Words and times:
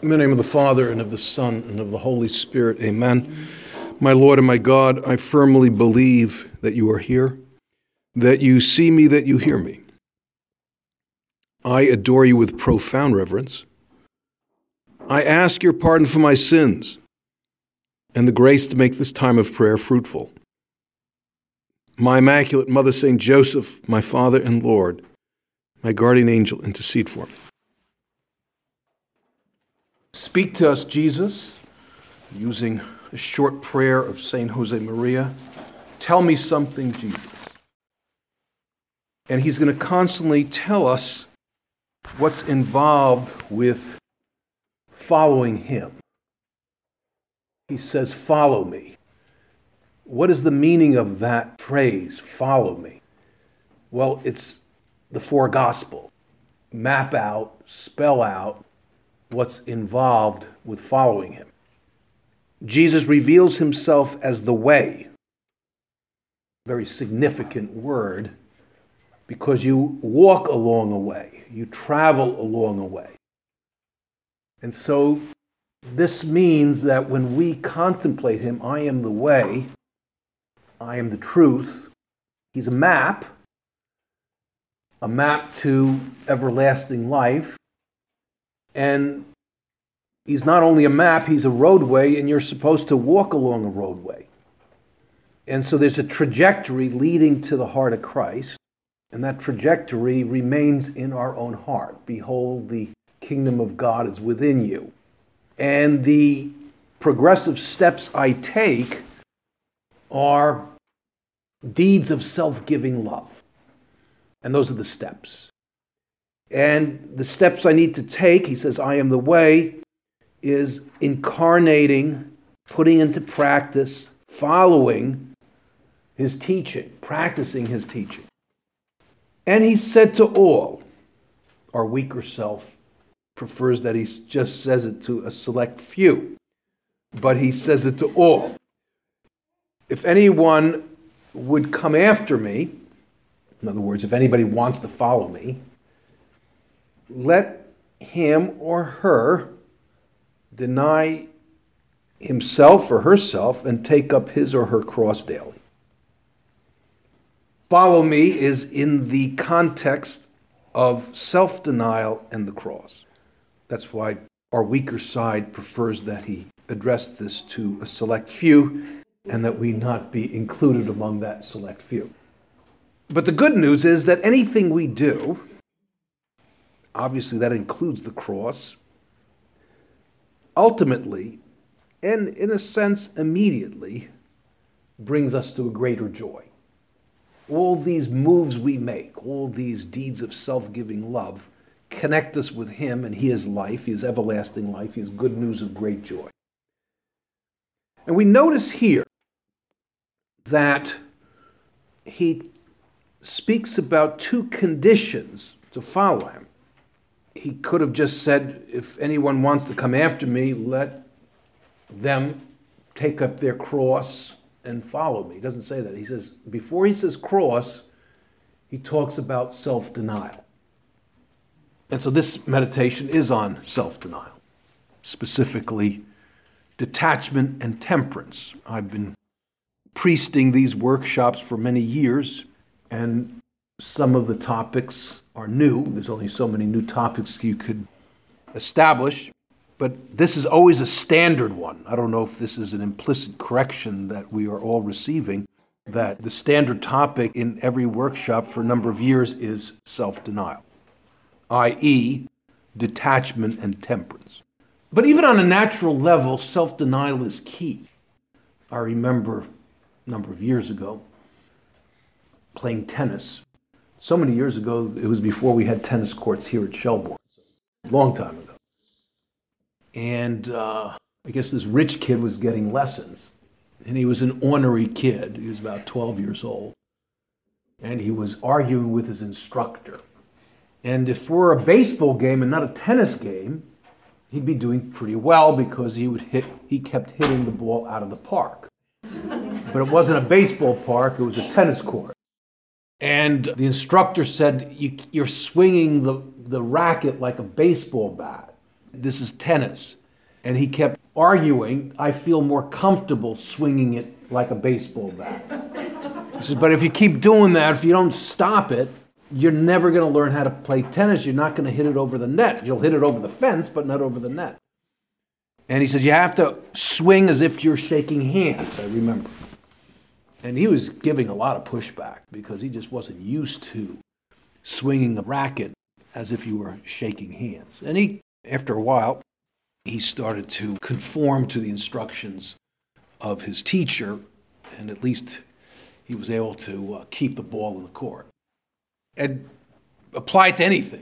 In 0.00 0.10
the 0.10 0.16
name 0.16 0.30
of 0.30 0.36
the 0.38 0.44
Father, 0.44 0.92
and 0.92 1.00
of 1.00 1.10
the 1.10 1.18
Son, 1.18 1.56
and 1.68 1.80
of 1.80 1.90
the 1.90 1.98
Holy 1.98 2.28
Spirit, 2.28 2.80
amen. 2.80 3.48
My 3.98 4.12
Lord 4.12 4.38
and 4.38 4.46
my 4.46 4.58
God, 4.58 5.04
I 5.04 5.16
firmly 5.16 5.70
believe 5.70 6.48
that 6.60 6.74
you 6.74 6.88
are 6.90 6.98
here, 6.98 7.36
that 8.14 8.40
you 8.40 8.60
see 8.60 8.92
me, 8.92 9.08
that 9.08 9.26
you 9.26 9.38
hear 9.38 9.58
me. 9.58 9.80
I 11.64 11.82
adore 11.82 12.24
you 12.24 12.36
with 12.36 12.56
profound 12.56 13.16
reverence. 13.16 13.64
I 15.08 15.22
ask 15.22 15.64
your 15.64 15.72
pardon 15.72 16.06
for 16.06 16.20
my 16.20 16.34
sins 16.34 16.98
and 18.14 18.28
the 18.28 18.32
grace 18.32 18.68
to 18.68 18.76
make 18.76 18.98
this 18.98 19.12
time 19.12 19.36
of 19.36 19.52
prayer 19.52 19.76
fruitful. 19.76 20.30
My 21.96 22.18
Immaculate 22.18 22.68
Mother, 22.68 22.92
Saint 22.92 23.20
Joseph, 23.20 23.86
my 23.88 24.00
Father 24.00 24.40
and 24.40 24.62
Lord, 24.62 25.04
my 25.82 25.92
guardian 25.92 26.28
angel, 26.28 26.62
intercede 26.62 27.08
for 27.08 27.26
me. 27.26 27.32
Speak 30.28 30.52
to 30.56 30.70
us, 30.70 30.84
Jesus, 30.84 31.52
using 32.36 32.82
a 33.12 33.16
short 33.16 33.62
prayer 33.62 33.98
of 33.98 34.20
St. 34.20 34.50
Josemaria. 34.50 35.32
Tell 36.00 36.20
me 36.20 36.36
something, 36.36 36.92
Jesus. 36.92 37.32
And 39.30 39.40
he's 39.40 39.58
going 39.58 39.72
to 39.72 39.84
constantly 39.84 40.44
tell 40.44 40.86
us 40.86 41.24
what's 42.18 42.42
involved 42.42 43.42
with 43.50 43.98
following 44.90 45.56
him. 45.56 45.92
He 47.68 47.78
says, 47.78 48.12
Follow 48.12 48.66
me. 48.66 48.98
What 50.04 50.30
is 50.30 50.42
the 50.42 50.50
meaning 50.50 50.96
of 50.96 51.20
that 51.20 51.58
phrase, 51.58 52.20
follow 52.20 52.76
me? 52.76 53.00
Well, 53.90 54.20
it's 54.24 54.58
the 55.10 55.20
four 55.20 55.48
gospel. 55.48 56.12
Map 56.70 57.14
out, 57.14 57.62
spell 57.66 58.20
out 58.20 58.66
what's 59.30 59.60
involved 59.60 60.46
with 60.64 60.80
following 60.80 61.32
him. 61.32 61.48
Jesus 62.64 63.04
reveals 63.04 63.56
himself 63.56 64.16
as 64.22 64.42
the 64.42 64.54
way. 64.54 65.08
Very 66.66 66.86
significant 66.86 67.72
word 67.72 68.30
because 69.26 69.62
you 69.62 69.98
walk 70.00 70.48
along 70.48 70.90
a 70.90 70.98
way, 70.98 71.44
you 71.50 71.66
travel 71.66 72.40
along 72.40 72.78
a 72.78 72.84
way. 72.84 73.10
And 74.62 74.74
so 74.74 75.20
this 75.82 76.24
means 76.24 76.82
that 76.82 77.08
when 77.08 77.36
we 77.36 77.54
contemplate 77.54 78.40
him, 78.40 78.60
I 78.62 78.80
am 78.80 79.02
the 79.02 79.10
way, 79.10 79.66
I 80.80 80.96
am 80.96 81.10
the 81.10 81.16
truth, 81.16 81.88
he's 82.52 82.66
a 82.66 82.72
map, 82.72 83.24
a 85.00 85.08
map 85.08 85.56
to 85.58 86.00
everlasting 86.26 87.08
life. 87.08 87.56
And 88.74 89.24
he's 90.24 90.44
not 90.44 90.62
only 90.62 90.84
a 90.84 90.90
map, 90.90 91.26
he's 91.26 91.44
a 91.44 91.50
roadway, 91.50 92.18
and 92.18 92.28
you're 92.28 92.40
supposed 92.40 92.88
to 92.88 92.96
walk 92.96 93.32
along 93.32 93.64
a 93.64 93.68
roadway. 93.68 94.26
And 95.46 95.66
so 95.66 95.78
there's 95.78 95.98
a 95.98 96.02
trajectory 96.02 96.90
leading 96.90 97.40
to 97.42 97.56
the 97.56 97.68
heart 97.68 97.92
of 97.92 98.02
Christ, 98.02 98.58
and 99.10 99.24
that 99.24 99.40
trajectory 99.40 100.22
remains 100.22 100.88
in 100.88 101.12
our 101.12 101.34
own 101.36 101.54
heart. 101.54 102.04
Behold, 102.04 102.68
the 102.68 102.90
kingdom 103.20 103.58
of 103.58 103.76
God 103.76 104.10
is 104.10 104.20
within 104.20 104.64
you. 104.64 104.92
And 105.58 106.04
the 106.04 106.50
progressive 107.00 107.58
steps 107.58 108.10
I 108.14 108.32
take 108.32 109.02
are 110.10 110.66
deeds 111.72 112.10
of 112.10 112.22
self 112.22 112.64
giving 112.66 113.04
love. 113.04 113.42
And 114.42 114.54
those 114.54 114.70
are 114.70 114.74
the 114.74 114.84
steps. 114.84 115.48
And 116.50 117.12
the 117.14 117.24
steps 117.24 117.66
I 117.66 117.72
need 117.72 117.94
to 117.96 118.02
take, 118.02 118.46
he 118.46 118.54
says, 118.54 118.78
I 118.78 118.94
am 118.94 119.10
the 119.10 119.18
way, 119.18 119.74
is 120.42 120.82
incarnating, 121.00 122.36
putting 122.68 123.00
into 123.00 123.20
practice, 123.20 124.06
following 124.28 125.34
his 126.16 126.38
teaching, 126.38 126.90
practicing 127.00 127.66
his 127.66 127.84
teaching. 127.84 128.24
And 129.46 129.64
he 129.64 129.76
said 129.76 130.14
to 130.16 130.24
all, 130.24 130.82
our 131.74 131.84
weaker 131.84 132.22
self 132.22 132.76
prefers 133.34 133.82
that 133.82 133.94
he 133.94 134.04
just 134.04 134.62
says 134.62 134.84
it 134.84 135.02
to 135.02 135.24
a 135.24 135.30
select 135.30 135.80
few, 135.80 136.36
but 137.20 137.36
he 137.36 137.52
says 137.52 137.86
it 137.86 137.98
to 137.98 138.06
all. 138.14 138.56
If 139.88 140.04
anyone 140.04 140.88
would 141.32 141.72
come 141.72 141.94
after 141.94 142.36
me, 142.36 142.70
in 143.62 143.68
other 143.68 143.80
words, 143.80 144.04
if 144.04 144.12
anybody 144.12 144.44
wants 144.44 144.80
to 144.80 144.88
follow 144.88 145.28
me, 145.28 145.60
let 147.10 147.68
him 148.00 148.56
or 148.60 148.84
her 148.84 149.48
deny 150.54 151.26
himself 152.18 152.90
or 152.90 153.02
herself 153.02 153.64
and 153.64 153.84
take 153.84 154.12
up 154.12 154.30
his 154.30 154.54
or 154.54 154.66
her 154.66 154.82
cross 154.82 155.22
daily. 155.22 155.54
Follow 157.70 158.02
me 158.02 158.38
is 158.38 158.64
in 158.64 159.08
the 159.08 159.32
context 159.32 160.20
of 160.74 161.14
self 161.16 161.62
denial 161.62 162.24
and 162.30 162.46
the 162.46 162.52
cross. 162.52 163.04
That's 163.68 163.92
why 163.92 164.18
our 164.52 164.62
weaker 164.62 164.98
side 164.98 165.52
prefers 165.52 166.02
that 166.02 166.24
he 166.24 166.46
address 166.68 167.08
this 167.08 167.42
to 167.42 167.78
a 167.82 167.86
select 167.86 168.28
few 168.28 169.02
and 169.28 169.44
that 169.44 169.58
we 169.58 169.72
not 169.72 170.10
be 170.10 170.34
included 170.34 170.88
among 170.88 171.20
that 171.20 171.44
select 171.44 171.82
few. 171.82 172.12
But 173.08 173.24
the 173.24 173.32
good 173.32 173.56
news 173.56 173.84
is 173.84 174.04
that 174.04 174.20
anything 174.22 174.70
we 174.70 174.86
do, 174.86 175.38
obviously 176.98 177.38
that 177.38 177.52
includes 177.52 178.02
the 178.02 178.10
cross, 178.10 178.76
ultimately, 180.56 181.38
and 182.02 182.28
in 182.28 182.50
a 182.50 182.58
sense 182.58 183.10
immediately, 183.16 184.08
brings 184.98 185.32
us 185.32 185.54
to 185.54 185.68
a 185.68 185.70
greater 185.70 186.08
joy. 186.08 186.44
All 187.48 187.76
these 187.76 188.08
moves 188.08 188.58
we 188.58 188.76
make, 188.76 189.24
all 189.24 189.48
these 189.48 189.86
deeds 189.86 190.20
of 190.20 190.34
self 190.34 190.72
giving 190.72 191.12
love, 191.12 191.48
connect 191.88 192.36
us 192.36 192.50
with 192.50 192.70
Him 192.70 193.04
and 193.04 193.14
He 193.14 193.30
is 193.30 193.46
life, 193.46 193.86
He 193.86 193.92
is 193.92 194.04
everlasting 194.04 194.72
life, 194.72 194.94
He 194.96 195.00
is 195.00 195.08
good 195.08 195.38
news 195.38 195.62
of 195.62 195.74
great 195.74 196.02
joy. 196.02 196.28
And 198.06 198.16
we 198.16 198.24
notice 198.24 198.72
here 198.72 199.04
that 200.44 200.92
He 202.04 202.42
speaks 203.22 203.78
about 203.78 204.18
two 204.18 204.44
conditions 204.44 205.52
to 205.70 205.80
follow 205.80 206.26
Him 206.26 206.47
he 207.38 207.52
could 207.52 207.80
have 207.80 207.92
just 207.92 208.22
said, 208.22 208.64
if 208.70 208.98
anyone 208.98 209.42
wants 209.42 209.66
to 209.66 209.74
come 209.74 209.94
after 209.94 210.26
me, 210.26 210.54
let 210.54 211.06
them 211.90 212.40
take 212.94 213.22
up 213.22 213.40
their 213.40 213.54
cross 213.54 214.32
and 214.64 214.84
follow 214.84 215.24
me. 215.24 215.36
He 215.36 215.40
doesn't 215.40 215.62
say 215.62 215.80
that. 215.80 215.96
He 215.96 216.04
says, 216.04 216.28
before 216.50 216.86
he 216.86 216.94
says 216.94 217.16
cross, 217.16 217.82
he 218.68 218.78
talks 218.78 219.18
about 219.18 219.54
self 219.54 219.92
denial. 219.92 220.44
And 221.90 222.02
so 222.02 222.10
this 222.10 222.46
meditation 222.46 223.08
is 223.08 223.30
on 223.30 223.60
self 223.64 223.98
denial, 223.98 224.40
specifically 225.02 226.02
detachment 226.76 227.62
and 227.62 227.80
temperance. 227.80 228.54
I've 228.66 228.90
been 228.90 229.14
priesting 229.94 230.52
these 230.52 230.76
workshops 230.76 231.40
for 231.40 231.56
many 231.56 231.80
years, 231.80 232.44
and 232.90 233.40
some 233.80 234.14
of 234.14 234.26
the 234.26 234.36
topics 234.36 235.22
are 235.38 235.46
new. 235.46 235.84
There's 235.84 236.10
only 236.10 236.28
so 236.28 236.48
many 236.48 236.66
new 236.66 236.82
topics 236.82 237.42
you 237.44 237.54
could 237.54 237.86
establish, 238.56 239.30
but 239.78 240.16
this 240.18 240.36
is 240.36 240.44
always 240.44 240.80
a 240.80 240.86
standard 240.86 241.52
one. 241.52 241.84
I 241.86 241.94
don't 241.94 242.10
know 242.10 242.24
if 242.24 242.40
this 242.40 242.58
is 242.58 242.72
an 242.72 242.80
implicit 242.80 243.38
correction 243.38 244.08
that 244.08 244.32
we 244.32 244.48
are 244.48 244.58
all 244.58 244.82
receiving, 244.82 245.46
that 245.86 246.22
the 246.22 246.30
standard 246.30 246.82
topic 246.82 247.30
in 247.36 247.60
every 247.62 247.86
workshop 247.86 248.50
for 248.50 248.62
a 248.62 248.64
number 248.64 248.90
of 248.90 249.00
years 249.00 249.34
is 249.34 249.74
self 249.86 250.24
denial, 250.24 250.64
i.e., 251.50 252.26
detachment 252.76 253.60
and 253.60 253.80
temperance. 253.80 254.42
But 254.92 255.06
even 255.06 255.24
on 255.24 255.38
a 255.38 255.44
natural 255.44 255.96
level, 255.96 256.36
self 256.38 256.76
denial 256.76 257.22
is 257.22 257.40
key. 257.44 257.86
I 258.72 258.78
remember 258.78 259.44
a 260.04 260.10
number 260.10 260.32
of 260.32 260.42
years 260.42 260.68
ago 260.68 261.00
playing 262.56 262.86
tennis 262.86 263.42
so 263.98 264.16
many 264.16 264.32
years 264.32 264.56
ago, 264.56 264.92
it 264.96 265.06
was 265.06 265.20
before 265.20 265.54
we 265.54 265.64
had 265.64 265.84
tennis 265.84 266.14
courts 266.14 266.46
here 266.46 266.64
at 266.64 266.70
Shellbourne, 266.70 267.16
long 267.90 268.14
time 268.14 268.38
ago. 268.38 268.54
And 269.94 270.48
uh, 270.50 270.96
I 271.26 271.30
guess 271.30 271.50
this 271.50 271.64
rich 271.64 272.00
kid 272.00 272.22
was 272.22 272.36
getting 272.36 272.72
lessons. 272.72 273.28
And 273.84 273.96
he 273.96 274.04
was 274.04 274.22
an 274.22 274.38
ornery 274.40 274.86
kid. 274.86 275.36
He 275.36 275.48
was 275.48 275.58
about 275.58 275.86
12 275.86 276.20
years 276.20 276.44
old. 276.44 276.74
And 277.82 278.00
he 278.00 278.10
was 278.10 278.40
arguing 278.42 278.92
with 278.92 279.08
his 279.08 279.20
instructor. 279.20 280.00
And 280.84 281.08
if 281.08 281.28
we're 281.28 281.52
a 281.52 281.60
baseball 281.60 282.14
game 282.14 282.42
and 282.42 282.50
not 282.50 282.62
a 282.62 282.68
tennis 282.68 283.14
game, 283.14 283.64
he'd 284.30 284.46
be 284.46 284.54
doing 284.54 284.92
pretty 284.92 285.16
well 285.16 285.56
because 285.56 285.96
he 285.96 286.06
would 286.06 286.22
hit 286.22 286.44
he 286.68 286.78
kept 286.78 287.10
hitting 287.12 287.44
the 287.44 287.50
ball 287.50 287.86
out 287.86 288.02
of 288.02 288.10
the 288.10 288.16
park. 288.16 288.68
But 289.02 289.82
it 289.82 289.88
wasn't 289.88 290.18
a 290.18 290.28
baseball 290.28 290.76
park, 290.86 291.18
it 291.18 291.22
was 291.22 291.38
a 291.38 291.48
tennis 291.50 291.82
court. 291.82 292.14
And 293.00 293.44
the 293.44 293.66
instructor 293.66 294.24
said, 294.24 294.74
you, 294.76 295.22
are 295.22 295.28
swinging 295.28 296.02
the, 296.02 296.20
the 296.36 296.62
racket 296.62 297.20
like 297.20 297.38
a 297.38 297.44
baseball 297.44 298.10
bat. 298.10 298.54
this 298.92 299.20
is 299.20 299.32
tennis. 299.32 299.96
And 300.42 300.56
he 300.56 300.66
kept 300.66 300.98
arguing, 301.14 301.94
I 301.98 302.12
feel 302.12 302.40
more 302.42 302.68
comfortable 302.68 303.36
swinging 303.36 303.94
it 303.94 304.32
like 304.32 304.50
a 304.50 304.54
baseball 304.54 305.12
bat. 305.12 305.44
He 306.36 306.42
says, 306.42 306.54
but 306.56 306.72
if 306.72 306.82
you 306.82 306.90
keep 306.90 307.20
doing 307.20 307.52
that, 307.54 307.74
if 307.74 307.84
you 307.84 307.92
don't 307.92 308.14
stop 308.14 308.72
it, 308.72 308.88
you're 309.30 309.52
never 309.52 309.90
going 309.90 310.06
to 310.06 310.18
learn 310.18 310.32
how 310.32 310.44
to 310.44 310.50
play 310.50 310.82
tennis. 310.82 311.24
You're 311.24 311.34
not 311.34 311.54
going 311.54 311.66
to 311.66 311.70
hit 311.70 311.86
it 311.86 311.96
over 311.96 312.18
the 312.18 312.26
net. 312.26 312.64
You'll 312.64 312.80
hit 312.80 312.94
it 312.94 313.02
over 313.02 313.20
the 313.20 313.28
fence, 313.28 313.68
but 313.68 313.86
not 313.86 314.00
over 314.00 314.18
the 314.18 314.28
net. 314.28 314.56
And 315.68 315.82
he 315.82 315.86
says, 315.86 316.04
You 316.04 316.12
have 316.12 316.34
to 316.36 316.56
swing 316.74 317.28
as 317.28 317.42
if 317.42 317.62
you're 317.62 317.76
shaking 317.76 318.22
hands, 318.22 318.78
I 318.78 318.84
remember. 318.84 319.28
And 320.42 320.56
he 320.56 320.66
was 320.66 320.88
giving 320.88 321.28
a 321.28 321.34
lot 321.34 321.56
of 321.56 321.64
pushback 321.64 322.18
because 322.30 322.60
he 322.60 322.68
just 322.68 322.92
wasn't 322.92 323.20
used 323.20 323.62
to 323.64 323.98
swinging 324.62 325.14
the 325.14 325.22
racket 325.22 325.72
as 326.14 326.32
if 326.32 326.46
you 326.46 326.56
were 326.56 326.78
shaking 326.84 327.32
hands. 327.32 327.82
And 327.84 327.96
he, 327.96 328.20
after 328.48 328.74
a 328.74 328.80
while, 328.80 329.20
he 329.84 329.98
started 329.98 330.48
to 330.50 330.76
conform 330.80 331.46
to 331.48 331.60
the 331.60 331.70
instructions 331.70 332.54
of 333.20 333.42
his 333.42 333.62
teacher, 333.62 334.20
and 334.76 334.90
at 334.90 335.02
least 335.02 335.40
he 336.04 336.14
was 336.14 336.30
able 336.30 336.54
to 336.54 336.94
uh, 336.94 337.04
keep 337.10 337.36
the 337.36 337.42
ball 337.42 337.76
in 337.76 337.82
the 337.82 337.88
court. 337.88 338.26
And 339.16 339.48
apply 340.14 340.48
it 340.48 340.56
to 340.56 340.64
anything. 340.64 341.00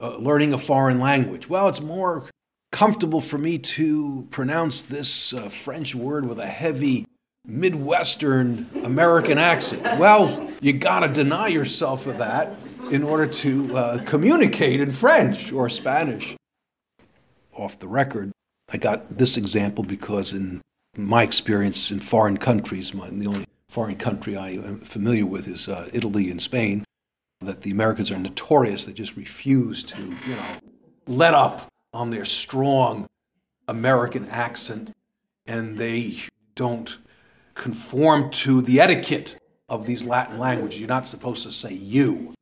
Uh, 0.00 0.16
learning 0.16 0.52
a 0.52 0.58
foreign 0.58 0.98
language. 0.98 1.48
Well, 1.48 1.68
it's 1.68 1.80
more 1.80 2.28
comfortable 2.72 3.20
for 3.20 3.38
me 3.38 3.58
to 3.58 4.26
pronounce 4.30 4.82
this 4.82 5.32
uh, 5.32 5.48
French 5.48 5.94
word 5.94 6.26
with 6.26 6.40
a 6.40 6.46
heavy 6.46 7.04
Midwestern 7.44 8.68
American 8.84 9.36
accent. 9.38 9.82
Well, 9.98 10.50
you 10.60 10.72
got 10.72 11.00
to 11.00 11.08
deny 11.08 11.48
yourself 11.48 12.06
of 12.06 12.18
that 12.18 12.54
in 12.90 13.02
order 13.02 13.26
to 13.26 13.76
uh, 13.76 14.04
communicate 14.04 14.80
in 14.80 14.92
French 14.92 15.52
or 15.52 15.68
Spanish. 15.68 16.36
Off 17.52 17.78
the 17.78 17.88
record, 17.88 18.30
I 18.70 18.76
got 18.76 19.18
this 19.18 19.36
example 19.36 19.82
because, 19.82 20.32
in 20.32 20.60
my 20.96 21.22
experience 21.22 21.90
in 21.90 22.00
foreign 22.00 22.36
countries, 22.38 22.94
my, 22.94 23.10
the 23.10 23.26
only 23.26 23.46
foreign 23.68 23.96
country 23.96 24.36
I 24.36 24.50
am 24.50 24.80
familiar 24.80 25.26
with 25.26 25.48
is 25.48 25.68
uh, 25.68 25.88
Italy 25.92 26.30
and 26.30 26.40
Spain, 26.40 26.84
that 27.40 27.62
the 27.62 27.70
Americans 27.70 28.10
are 28.10 28.18
notorious. 28.18 28.84
They 28.84 28.92
just 28.92 29.16
refuse 29.16 29.82
to, 29.84 30.00
you 30.00 30.36
know, 30.36 30.58
let 31.06 31.34
up 31.34 31.66
on 31.92 32.10
their 32.10 32.24
strong 32.24 33.06
American 33.66 34.28
accent 34.28 34.92
and 35.46 35.76
they 35.76 36.18
don't 36.54 36.98
conform 37.54 38.30
to 38.30 38.62
the 38.62 38.80
etiquette 38.80 39.36
of 39.68 39.86
these 39.86 40.04
Latin 40.06 40.38
languages. 40.38 40.80
You're 40.80 40.88
not 40.88 41.06
supposed 41.06 41.42
to 41.44 41.52
say 41.52 41.72
you. 41.72 42.34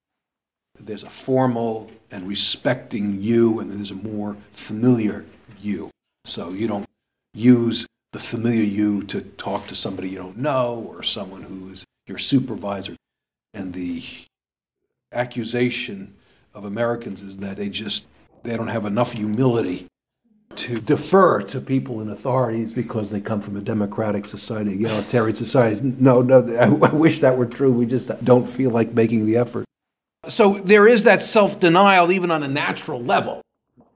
There's 0.79 1.03
a 1.03 1.11
formal 1.11 1.91
and 2.11 2.27
respecting 2.27 3.21
you, 3.21 3.61
and 3.61 3.71
there's 3.71 3.91
a 3.91 3.95
more 3.95 4.37
familiar 4.51 5.25
you. 5.61 5.91
So 6.25 6.51
you 6.51 6.67
don't 6.67 6.87
use 7.35 7.87
the 8.13 8.19
familiar 8.19 8.63
you 8.63 9.03
to 9.05 9.21
talk 9.21 9.67
to 9.69 9.75
somebody 9.75 10.09
you 10.09 10.17
don't 10.17 10.39
know 10.39 10.85
or 10.89 11.03
someone 11.03 11.43
who 11.43 11.71
is 11.71 11.85
your 12.07 12.19
supervisor. 12.19 12.97
And 13.55 13.73
the 13.73 14.03
accusation 15.13 16.15
of 16.55 16.65
Americans 16.65 17.23
is 17.23 17.37
that 17.39 17.57
they 17.57 17.69
just 17.69 18.07
they 18.43 18.57
don't 18.57 18.69
have 18.69 18.87
enough 18.87 19.13
humility 19.13 19.87
to 20.57 20.81
defer 20.81 21.43
to 21.43 21.61
people 21.61 22.01
in 22.01 22.11
authorities 22.11 22.75
because 22.75 23.11
they 23.11 23.21
come 23.21 23.41
from 23.41 23.57
a 23.57 23.61
democratic 23.61 24.27
society, 24.27 24.75
egalitarian 24.75 25.35
society. 25.35 25.81
No, 25.83 26.23
no, 26.23 26.57
I 26.57 26.69
wish 26.69 27.21
that 27.21 27.37
were 27.39 27.47
true. 27.47 27.73
We 27.73 27.87
just 27.87 28.09
don't 28.25 28.49
feel 28.49 28.71
like 28.71 28.93
making 28.93 29.27
the 29.27 29.37
effort. 29.37 29.65
So 30.29 30.61
there 30.65 30.87
is 30.87 31.05
that 31.05 31.23
self 31.23 31.59
denial, 31.59 32.13
even 32.13 32.31
on 32.31 32.43
a 32.43 32.49
natural 32.49 33.03
level. 33.03 33.41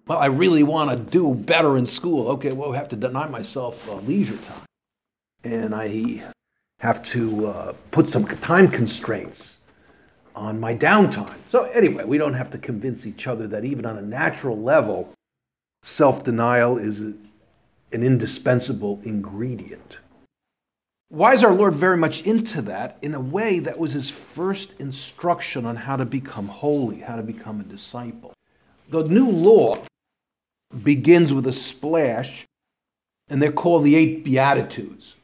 Well, 0.07 0.19
I 0.19 0.27
really 0.27 0.63
want 0.63 0.91
to 0.91 0.97
do 0.97 1.35
better 1.35 1.77
in 1.77 1.87
school. 1.87 2.29
Okay, 2.29 2.53
well, 2.53 2.73
I 2.73 2.77
have 2.77 2.89
to 2.89 2.97
deny 2.97 3.27
myself 3.27 3.89
uh, 3.89 3.97
leisure 3.97 4.37
time. 4.37 4.63
And 5.43 5.75
I 5.75 6.23
have 6.81 7.03
to 7.05 7.47
uh, 7.47 7.73
put 7.91 8.09
some 8.09 8.27
time 8.27 8.69
constraints 8.69 9.55
on 10.35 10.61
my 10.61 10.75
downtime. 10.75 11.35
So, 11.51 11.65
anyway, 11.65 12.05
we 12.05 12.19
don't 12.19 12.35
have 12.35 12.51
to 12.53 12.59
convince 12.59 13.07
each 13.07 13.27
other 13.27 13.47
that 13.49 13.65
even 13.65 13.87
on 13.87 13.97
a 13.97 14.03
natural 14.03 14.61
level, 14.61 15.13
self 15.85 16.25
denial 16.25 16.79
is 16.79 16.99
an 16.99 17.23
indispensable 17.93 19.01
ingredient. 19.05 19.99
Why 21.11 21.35
is 21.35 21.45
our 21.45 21.53
Lord 21.53 21.75
very 21.75 21.99
much 21.99 22.23
into 22.23 22.63
that? 22.63 22.99
In 23.03 23.15
a 23.15 23.21
way, 23.21 23.61
that 23.61 23.79
was 23.79 23.93
his 23.93 24.11
first 24.11 24.75
instruction 24.81 25.67
on 25.67 25.77
how 25.77 25.97
to 25.97 26.05
become 26.05 26.49
holy, 26.49 27.01
how 27.01 27.17
to 27.17 27.23
become 27.23 27.61
a 27.61 27.65
disciple. 27.65 28.33
The 28.89 29.05
new 29.05 29.31
law 29.31 29.85
begins 30.83 31.33
with 31.33 31.47
a 31.47 31.53
splash, 31.53 32.47
and 33.29 33.41
they're 33.41 33.53
called 33.53 33.85
the 33.85 33.95
eight 33.95 34.25
Beatitudes. 34.25 35.15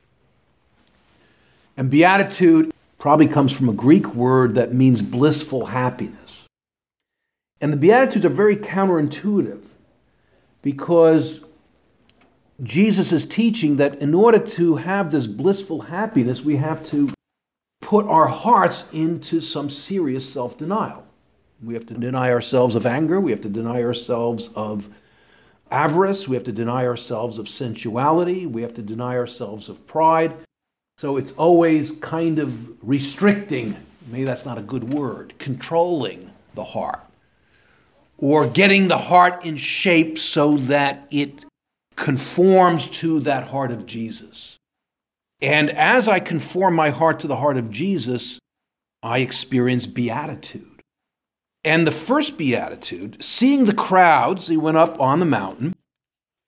And 1.77 1.91
Beatitude 1.91 2.73
probably 2.99 3.27
comes 3.27 3.53
from 3.53 3.69
a 3.71 3.75
Greek 3.75 4.15
word 4.15 4.55
that 4.55 4.75
means 4.75 5.01
blissful 5.01 5.67
happiness. 5.67 6.43
And 7.61 7.73
the 7.73 7.79
Beatitudes 7.79 8.27
are 8.27 8.29
very 8.29 8.57
counterintuitive 8.57 9.63
because 10.63 11.41
Jesus 12.63 13.13
is 13.13 13.25
teaching 13.25 13.77
that 13.77 14.01
in 14.01 14.15
order 14.15 14.39
to 14.39 14.77
have 14.77 15.11
this 15.11 15.27
blissful 15.27 15.83
happiness, 15.83 16.43
we 16.43 16.57
have 16.57 16.85
to 16.91 17.13
put 17.81 18.07
our 18.07 18.29
hearts 18.29 18.85
into 18.93 19.41
some 19.41 19.71
serious 19.71 20.31
self 20.31 20.59
denial. 20.59 21.05
We 21.63 21.75
have 21.75 21.87
to 21.87 21.95
deny 21.95 22.31
ourselves 22.31 22.75
of 22.75 22.87
anger, 22.87 23.21
we 23.21 23.31
have 23.31 23.41
to 23.43 23.49
deny 23.49 23.83
ourselves 23.83 24.51
of 24.55 24.89
avarice, 25.71 26.27
we 26.27 26.37
have 26.37 26.45
to 26.45 26.53
deny 26.53 26.87
ourselves 26.87 27.39
of 27.39 27.49
sensuality, 27.49 28.47
we 28.47 28.63
have 28.63 28.75
to 28.75 28.83
deny 28.83 29.17
ourselves 29.17 29.69
of 29.69 29.87
pride, 29.87 30.35
so 30.99 31.17
it's 31.17 31.33
always 31.33 31.93
kind 31.93 32.39
of 32.39 32.87
restricting, 32.87 33.77
maybe 34.09 34.25
that's 34.25 34.45
not 34.45 34.59
a 34.59 34.63
good 34.63 34.93
word, 34.93 35.35
controlling 35.39 36.31
the 36.55 36.65
heart. 36.65 37.01
Or 38.21 38.47
getting 38.47 38.89
the 38.89 38.99
heart 38.99 39.45
in 39.45 39.57
shape 39.57 40.19
so 40.19 40.59
that 40.59 41.09
it 41.11 41.45
conforms 41.97 42.87
to 42.89 43.21
that 43.21 43.49
heart 43.49 43.73
of 43.73 43.87
Jesus. 43.87 44.57
And 45.41 45.71
as 45.71 46.07
I 46.07 46.21
conform 46.21 46.75
my 46.75 46.91
heart 46.91 47.21
to 47.21 47.27
the 47.27 47.37
heart 47.37 47.57
of 47.57 47.71
Jesus, 47.71 48.39
I 49.03 49.19
experience 49.19 49.87
beatitude. 49.87 50.83
And 51.65 51.87
the 51.87 51.93
first 51.93 52.37
beatitude, 52.37 53.23
seeing 53.23 53.65
the 53.65 53.75
crowds, 53.75 54.49
he 54.49 54.57
went 54.57 54.77
up 54.77 55.01
on 55.01 55.21
the 55.21 55.27
mountain. 55.27 55.75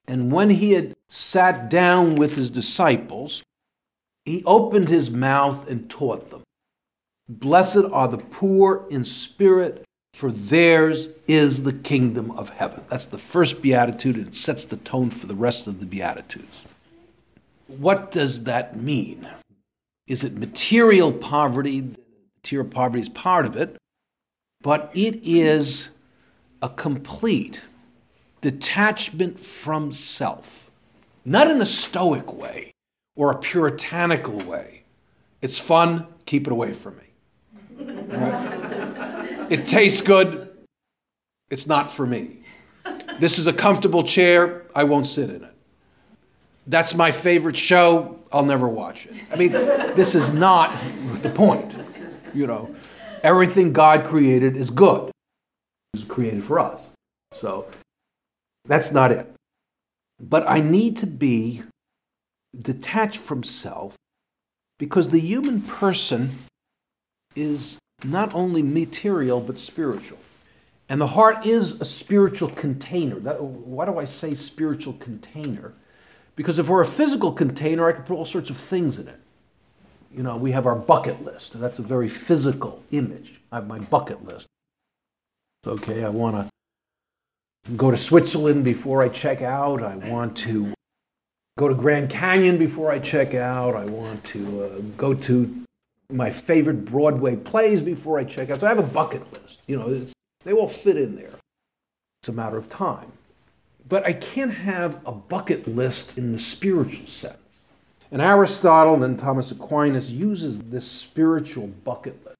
And 0.06 0.32
when 0.32 0.50
he 0.50 0.72
had 0.72 0.94
sat 1.08 1.70
down 1.70 2.16
with 2.16 2.36
his 2.36 2.50
disciples, 2.50 3.42
he 4.24 4.42
opened 4.44 4.88
his 4.88 5.10
mouth 5.10 5.68
and 5.70 5.88
taught 5.88 6.30
them. 6.30 6.42
Blessed 7.28 7.84
are 7.92 8.08
the 8.08 8.18
poor 8.18 8.86
in 8.90 9.04
spirit, 9.04 9.84
for 10.12 10.30
theirs 10.30 11.08
is 11.26 11.64
the 11.64 11.72
kingdom 11.72 12.30
of 12.32 12.50
heaven. 12.50 12.84
That's 12.88 13.06
the 13.06 13.18
first 13.18 13.62
beatitude, 13.62 14.16
and 14.16 14.28
it 14.28 14.34
sets 14.34 14.64
the 14.64 14.76
tone 14.76 15.10
for 15.10 15.26
the 15.26 15.34
rest 15.34 15.66
of 15.66 15.80
the 15.80 15.86
beatitudes. 15.86 16.60
What 17.66 18.10
does 18.10 18.44
that 18.44 18.76
mean? 18.76 19.26
Is 20.06 20.24
it 20.24 20.36
material 20.36 21.12
poverty? 21.12 21.94
Material 22.36 22.68
poverty 22.68 23.00
is 23.00 23.08
part 23.08 23.46
of 23.46 23.56
it, 23.56 23.76
but 24.60 24.90
it 24.94 25.20
is 25.24 25.88
a 26.60 26.68
complete 26.68 27.64
detachment 28.40 29.40
from 29.40 29.92
self, 29.92 30.70
not 31.24 31.50
in 31.50 31.60
a 31.60 31.66
stoic 31.66 32.32
way 32.32 32.72
or 33.16 33.30
a 33.30 33.38
puritanical 33.38 34.38
way. 34.38 34.82
It's 35.40 35.58
fun, 35.58 36.06
keep 36.26 36.46
it 36.46 36.52
away 36.52 36.72
from 36.72 36.96
me. 36.98 37.04
Right? 38.16 39.21
It 39.52 39.66
tastes 39.66 40.00
good, 40.00 40.48
it's 41.50 41.66
not 41.66 41.90
for 41.90 42.06
me. 42.06 42.38
This 43.20 43.38
is 43.38 43.46
a 43.46 43.52
comfortable 43.52 44.02
chair, 44.02 44.64
I 44.74 44.84
won't 44.84 45.06
sit 45.06 45.28
in 45.28 45.44
it. 45.44 45.54
That's 46.66 46.94
my 46.94 47.12
favorite 47.12 47.58
show, 47.58 48.18
I'll 48.32 48.46
never 48.46 48.66
watch 48.66 49.04
it. 49.04 49.12
I 49.30 49.36
mean, 49.36 49.52
this 49.52 50.14
is 50.14 50.32
not 50.32 50.74
the 51.16 51.28
point. 51.28 51.74
You 52.32 52.46
know, 52.46 52.74
everything 53.22 53.74
God 53.74 54.06
created 54.06 54.56
is 54.56 54.70
good. 54.70 55.10
It 55.92 55.98
was 55.98 56.04
created 56.04 56.44
for 56.44 56.58
us. 56.58 56.80
So 57.34 57.66
that's 58.64 58.90
not 58.90 59.12
it. 59.12 59.30
But 60.18 60.48
I 60.48 60.62
need 60.62 60.96
to 60.96 61.06
be 61.06 61.62
detached 62.58 63.18
from 63.18 63.42
self 63.42 63.96
because 64.78 65.10
the 65.10 65.20
human 65.20 65.60
person 65.60 66.38
is 67.36 67.76
not 68.04 68.34
only 68.34 68.62
material 68.62 69.40
but 69.40 69.58
spiritual. 69.58 70.18
And 70.88 71.00
the 71.00 71.06
heart 71.06 71.46
is 71.46 71.80
a 71.80 71.84
spiritual 71.84 72.50
container. 72.50 73.18
That, 73.20 73.42
why 73.42 73.86
do 73.86 73.98
I 73.98 74.04
say 74.04 74.34
spiritual 74.34 74.94
container? 74.94 75.72
Because 76.36 76.58
if 76.58 76.68
we're 76.68 76.82
a 76.82 76.86
physical 76.86 77.32
container, 77.32 77.88
I 77.88 77.92
could 77.92 78.06
put 78.06 78.14
all 78.14 78.26
sorts 78.26 78.50
of 78.50 78.56
things 78.56 78.98
in 78.98 79.08
it. 79.08 79.18
You 80.14 80.22
know, 80.22 80.36
we 80.36 80.52
have 80.52 80.66
our 80.66 80.74
bucket 80.74 81.24
list. 81.24 81.58
That's 81.58 81.78
a 81.78 81.82
very 81.82 82.08
physical 82.08 82.82
image. 82.90 83.40
I 83.50 83.56
have 83.56 83.66
my 83.66 83.78
bucket 83.78 84.24
list. 84.24 84.46
Okay, 85.66 86.04
I 86.04 86.08
want 86.08 86.50
to 87.66 87.72
go 87.76 87.90
to 87.90 87.96
Switzerland 87.96 88.64
before 88.64 89.02
I 89.02 89.08
check 89.08 89.40
out. 89.40 89.82
I 89.82 89.96
want 89.96 90.36
to 90.38 90.74
go 91.56 91.68
to 91.68 91.74
Grand 91.74 92.10
Canyon 92.10 92.58
before 92.58 92.90
I 92.90 92.98
check 92.98 93.34
out. 93.34 93.76
I 93.76 93.84
want 93.86 94.24
to 94.24 94.64
uh, 94.64 94.68
go 94.96 95.14
to 95.14 95.61
my 96.12 96.30
favorite 96.30 96.84
Broadway 96.84 97.36
plays 97.36 97.82
before 97.82 98.18
I 98.18 98.24
check 98.24 98.50
out. 98.50 98.60
So 98.60 98.66
I 98.66 98.70
have 98.70 98.78
a 98.78 98.82
bucket 98.82 99.22
list. 99.32 99.60
You 99.66 99.78
know, 99.78 100.06
they 100.44 100.52
all 100.52 100.68
fit 100.68 100.96
in 100.96 101.16
there. 101.16 101.30
It's 102.22 102.28
a 102.28 102.32
matter 102.32 102.56
of 102.56 102.68
time. 102.68 103.12
But 103.88 104.06
I 104.06 104.12
can't 104.12 104.52
have 104.52 105.00
a 105.04 105.12
bucket 105.12 105.66
list 105.66 106.16
in 106.16 106.32
the 106.32 106.38
spiritual 106.38 107.06
sense. 107.06 107.36
And 108.10 108.20
Aristotle 108.20 109.02
and 109.02 109.18
Thomas 109.18 109.50
Aquinas 109.50 110.10
uses 110.10 110.58
this 110.58 110.86
spiritual 110.86 111.68
bucket 111.68 112.24
list. 112.24 112.36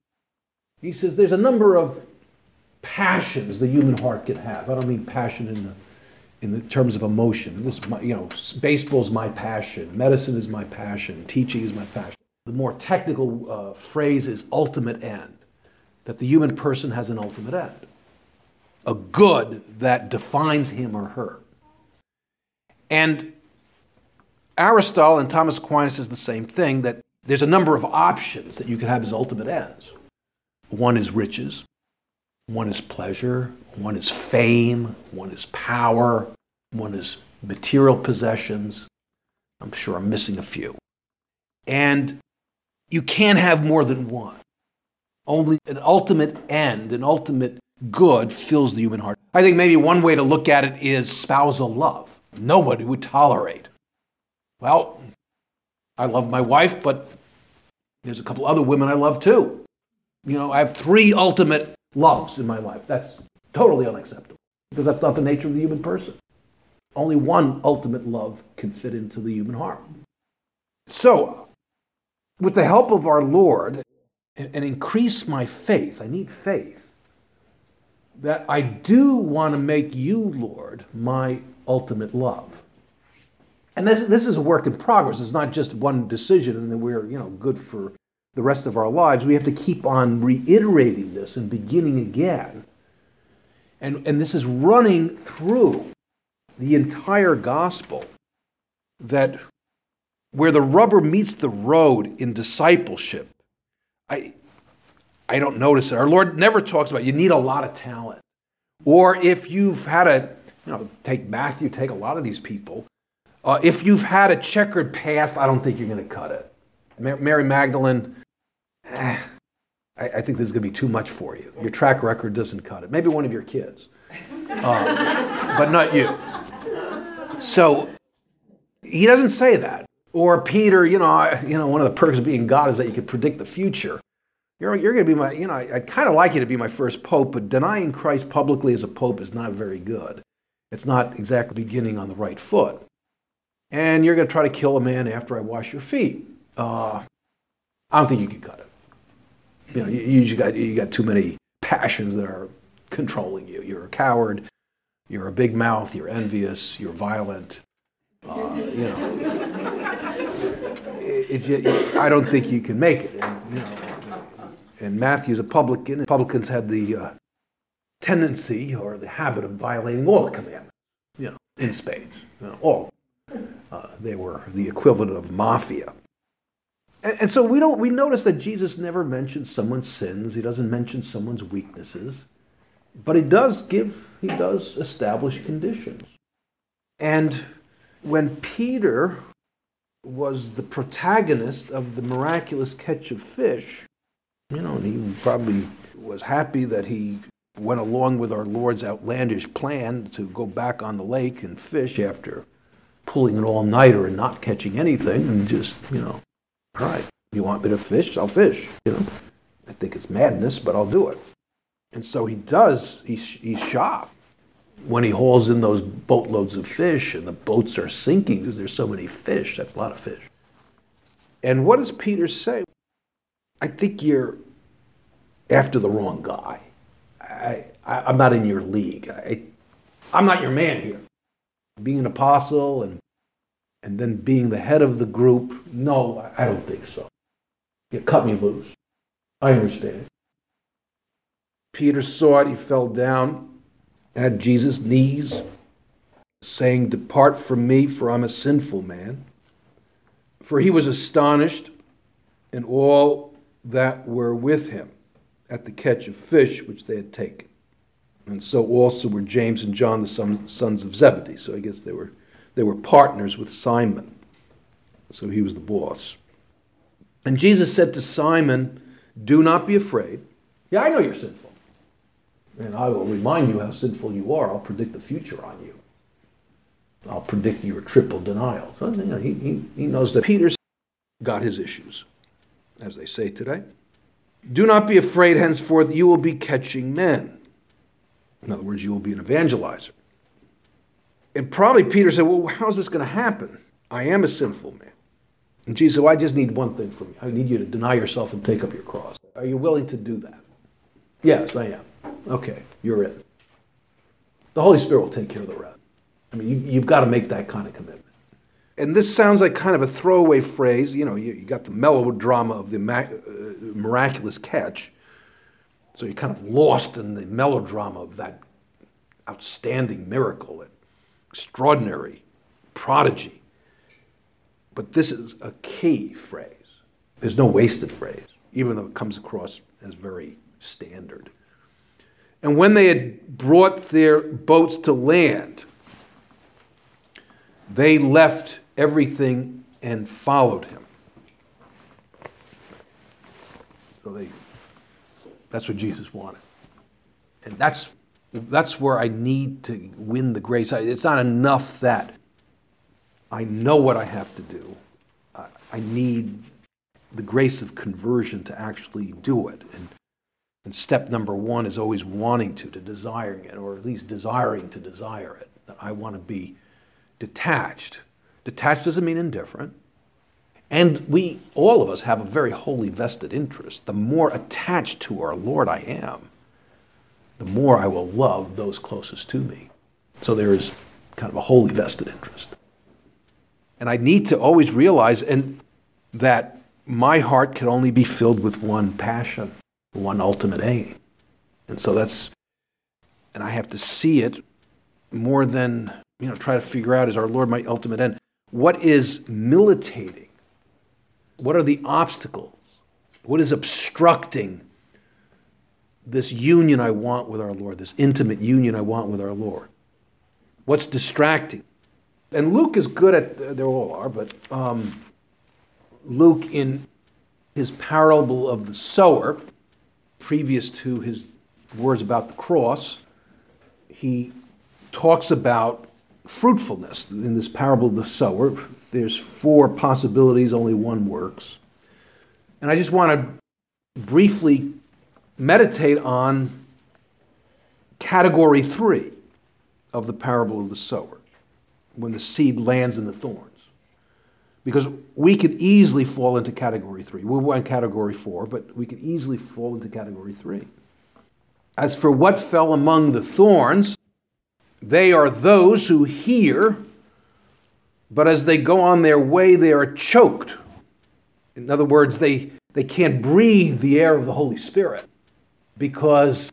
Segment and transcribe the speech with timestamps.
[0.80, 2.04] He says there's a number of
[2.82, 4.68] passions the human heart can have.
[4.68, 5.72] I don't mean passion in the
[6.42, 7.62] in the terms of emotion.
[7.62, 8.28] This, my, you know,
[8.60, 9.96] baseball's my passion.
[9.96, 11.24] Medicine is my passion.
[11.26, 12.16] Teaching is my passion.
[12.46, 15.38] The more technical uh, phrase is ultimate end.
[16.04, 17.86] That the human person has an ultimate end,
[18.84, 21.38] a good that defines him or her.
[22.90, 23.32] And
[24.58, 26.82] Aristotle and Thomas Aquinas is the same thing.
[26.82, 29.92] That there's a number of options that you can have as ultimate ends.
[30.70, 31.62] One is riches.
[32.46, 36.26] One is pleasure, one is fame, one is power,
[36.72, 38.88] one is material possessions.
[39.60, 40.74] I'm sure I'm missing a few.
[41.68, 42.18] And
[42.92, 44.36] you can't have more than one.
[45.26, 47.58] Only an ultimate end, an ultimate
[47.90, 49.18] good fills the human heart.
[49.32, 52.20] I think maybe one way to look at it is spousal love.
[52.36, 53.68] Nobody would tolerate.
[54.60, 55.00] Well,
[55.96, 57.10] I love my wife, but
[58.04, 59.64] there's a couple other women I love too.
[60.24, 62.82] You know, I have three ultimate loves in my life.
[62.86, 63.18] That's
[63.52, 64.36] totally unacceptable
[64.70, 66.14] because that's not the nature of the human person.
[66.94, 69.80] Only one ultimate love can fit into the human heart.
[70.86, 71.48] So,
[72.42, 73.82] with the help of our Lord,
[74.36, 76.88] and increase my faith, I need faith,
[78.20, 82.62] that I do want to make you, Lord, my ultimate love.
[83.76, 85.20] And this, this is a work in progress.
[85.20, 87.92] It's not just one decision and then we're, you know, good for
[88.34, 92.64] the rest of our lives, we have to keep on reiterating this and beginning again.
[93.80, 95.90] And, and this is running through
[96.58, 98.04] the entire gospel
[99.00, 99.38] that
[100.32, 103.28] where the rubber meets the road in discipleship,
[104.08, 104.34] I,
[105.28, 105.96] I don't notice it.
[105.96, 108.20] Our Lord never talks about you need a lot of talent.
[108.84, 110.34] Or if you've had a,
[110.66, 112.84] you know, take Matthew, take a lot of these people.
[113.44, 116.52] Uh, if you've had a checkered past, I don't think you're going to cut it.
[116.98, 118.16] Mary Magdalene,
[118.84, 119.18] eh,
[119.96, 121.52] I, I, think this is going to be too much for you.
[121.60, 122.90] Your track record doesn't cut it.
[122.90, 123.88] Maybe one of your kids,
[124.50, 126.16] uh, but not you.
[127.40, 127.88] So
[128.82, 129.86] he doesn't say that.
[130.12, 132.86] Or Peter, you know, you know, one of the perks of being God is that
[132.86, 134.00] you can predict the future.
[134.60, 136.46] You're, you're going to be my, you know, I, I kind of like you to
[136.46, 140.22] be my first pope, but denying Christ publicly as a pope is not very good.
[140.70, 142.80] It's not exactly beginning on the right foot.
[143.70, 146.26] And you're going to try to kill a man after I wash your feet.
[146.56, 147.02] Uh,
[147.90, 149.74] I don't think you can cut it.
[149.74, 152.48] You know, you, you, got, you got too many passions that are
[152.90, 153.62] controlling you.
[153.62, 154.44] You're a coward.
[155.08, 155.94] You're a big mouth.
[155.94, 156.78] You're envious.
[156.78, 157.60] You're violent.
[158.28, 159.11] Uh, you know,
[161.32, 163.22] it, I don't think you can make it.
[163.22, 164.26] And, you know,
[164.80, 166.00] and Matthew's a publican.
[166.00, 167.10] And publicans had the uh,
[168.00, 170.72] tendency or the habit of violating all the commandments,
[171.18, 172.90] you know, in spades, you know, all.
[173.70, 175.92] Uh, they were the equivalent of mafia.
[177.02, 180.34] And, and so we don't we notice that Jesus never mentions someone's sins.
[180.34, 182.24] He doesn't mention someone's weaknesses,
[183.04, 186.02] but he does give he does establish conditions.
[186.98, 187.44] And
[188.02, 189.18] when Peter
[190.04, 193.82] was the protagonist of the miraculous catch of fish,
[194.50, 197.18] you know, and he probably was happy that he
[197.58, 201.98] went along with our Lord's outlandish plan to go back on the lake and fish
[201.98, 202.44] after
[203.06, 206.20] pulling an all nighter and not catching anything and just, you know,
[206.78, 208.16] all right, you want me to fish?
[208.16, 208.68] I'll fish.
[208.84, 209.06] You know,
[209.68, 211.18] I think it's madness, but I'll do it.
[211.92, 213.02] And so he does.
[213.04, 214.14] He's, he's shocked
[214.86, 218.72] when he hauls in those boatloads of fish and the boats are sinking because there's
[218.72, 219.56] so many fish.
[219.56, 220.22] That's a lot of fish.
[221.42, 222.64] And what does Peter say?
[223.60, 224.36] I think you're
[225.50, 226.60] after the wrong guy.
[227.20, 229.08] I, I, am not in your league.
[229.08, 229.42] I,
[230.12, 231.00] I'm not your man here.
[231.82, 232.98] Being an apostle and
[233.84, 237.08] and then being the head of the group, no, I don't think so.
[237.90, 238.68] You cut me loose.
[239.40, 240.06] I understand.
[241.72, 243.51] Peter saw it, he fell down
[244.14, 245.42] at Jesus' knees,
[246.42, 249.24] saying, Depart from me, for I'm a sinful man.
[250.42, 251.70] For he was astonished,
[252.52, 254.90] and all that were with him
[255.48, 257.48] at the catch of fish which they had taken.
[258.26, 260.06] And so also were James and John, the
[260.46, 261.36] sons of Zebedee.
[261.36, 262.12] So I guess they were
[262.54, 264.14] they were partners with Simon.
[265.12, 266.16] So he was the boss.
[267.24, 268.80] And Jesus said to Simon,
[269.22, 270.20] Do not be afraid.
[270.70, 271.41] Yeah, I know you're sinful.
[272.58, 274.50] And I will remind you how sinful you are.
[274.50, 275.78] I'll predict the future on you.
[277.08, 278.74] I'll predict your triple denial.
[278.78, 280.54] So, you know, he, he, he knows that Peter's
[281.22, 282.04] got his issues,
[282.80, 283.62] as they say today.
[284.52, 287.38] Do not be afraid, henceforth, you will be catching men.
[288.42, 289.90] In other words, you will be an evangelizer.
[291.34, 293.58] And probably Peter said, Well, how's this going to happen?
[293.90, 294.92] I am a sinful man.
[295.66, 297.14] And Jesus said, well, I just need one thing from you.
[297.22, 299.16] I need you to deny yourself and take up your cross.
[299.36, 300.40] Are you willing to do that?
[301.22, 301.84] Yes, I am.
[302.28, 303.22] Okay, you're in.
[304.54, 305.78] The Holy Spirit will take care of the rest.
[306.32, 308.04] I mean, you, have got to make that kind of commitment.
[308.78, 310.94] And this sounds like kind of a throwaway phrase.
[310.94, 314.92] You know, you, you got the melodrama of the uh, miraculous catch.
[315.94, 318.40] So you're kind of lost in the melodrama of that
[319.28, 320.70] outstanding miracle, that
[321.28, 322.22] extraordinary
[322.72, 323.42] prodigy.
[324.74, 326.48] But this is a key phrase.
[327.20, 331.30] There's no wasted phrase, even though it comes across as very standard.
[332.42, 335.64] And when they had brought their boats to land,
[337.70, 340.84] they left everything and followed him.
[344.02, 344.28] So they,
[345.50, 346.40] that's what Jesus wanted.
[347.44, 347.90] And that's,
[348.32, 350.72] that's where I need to win the grace.
[350.72, 352.14] It's not enough that
[353.30, 354.76] I know what I have to do.
[355.34, 356.42] I need
[357.12, 359.62] the grace of conversion to actually do it.
[359.72, 359.88] And,
[360.64, 364.68] and step number one is always wanting to, to desiring it, or at least desiring
[364.70, 365.48] to desire it.
[365.66, 366.56] That I want to be
[367.18, 368.00] detached.
[368.44, 369.74] Detached doesn't mean indifferent.
[370.70, 373.86] And we, all of us, have a very holy vested interest.
[373.86, 376.30] The more attached to our Lord I am,
[377.38, 379.70] the more I will love those closest to me.
[380.22, 380.70] So there is
[381.16, 382.48] kind of a holy vested interest.
[383.78, 385.60] And I need to always realize and
[386.14, 389.52] that my heart can only be filled with one passion,
[389.92, 390.96] one ultimate aim.
[391.68, 392.30] And so that's,
[393.34, 394.42] and I have to see it
[395.10, 398.18] more than, you know, try to figure out is our Lord my ultimate end?
[398.50, 400.28] What is militating?
[401.36, 402.56] What are the obstacles?
[403.24, 404.60] What is obstructing
[406.06, 409.68] this union I want with our Lord, this intimate union I want with our Lord?
[410.64, 411.64] What's distracting?
[412.32, 415.02] And Luke is good at, they all are, but um,
[416.04, 416.86] Luke, in
[417.54, 419.38] his parable of the sower,
[420.22, 421.24] previous to his
[421.76, 423.02] words about the cross,
[423.88, 424.32] he
[424.92, 425.88] talks about
[426.26, 427.10] fruitfulness.
[427.10, 428.56] In this parable of the sower,
[428.92, 431.58] there's four possibilities, only one works.
[432.60, 434.72] And I just want to briefly
[435.36, 436.66] meditate on
[437.98, 439.12] category three
[439.92, 441.18] of the parable of the sower
[441.96, 443.51] when the seed lands in the thorns.
[444.64, 447.24] Because we could easily fall into category three.
[447.24, 450.68] We were in category four, but we could easily fall into category three.
[451.76, 453.96] As for what fell among the thorns,
[454.80, 456.76] they are those who hear,
[458.10, 460.52] but as they go on their way, they are choked.
[461.56, 465.04] In other words, they, they can't breathe the air of the Holy Spirit
[465.78, 466.52] because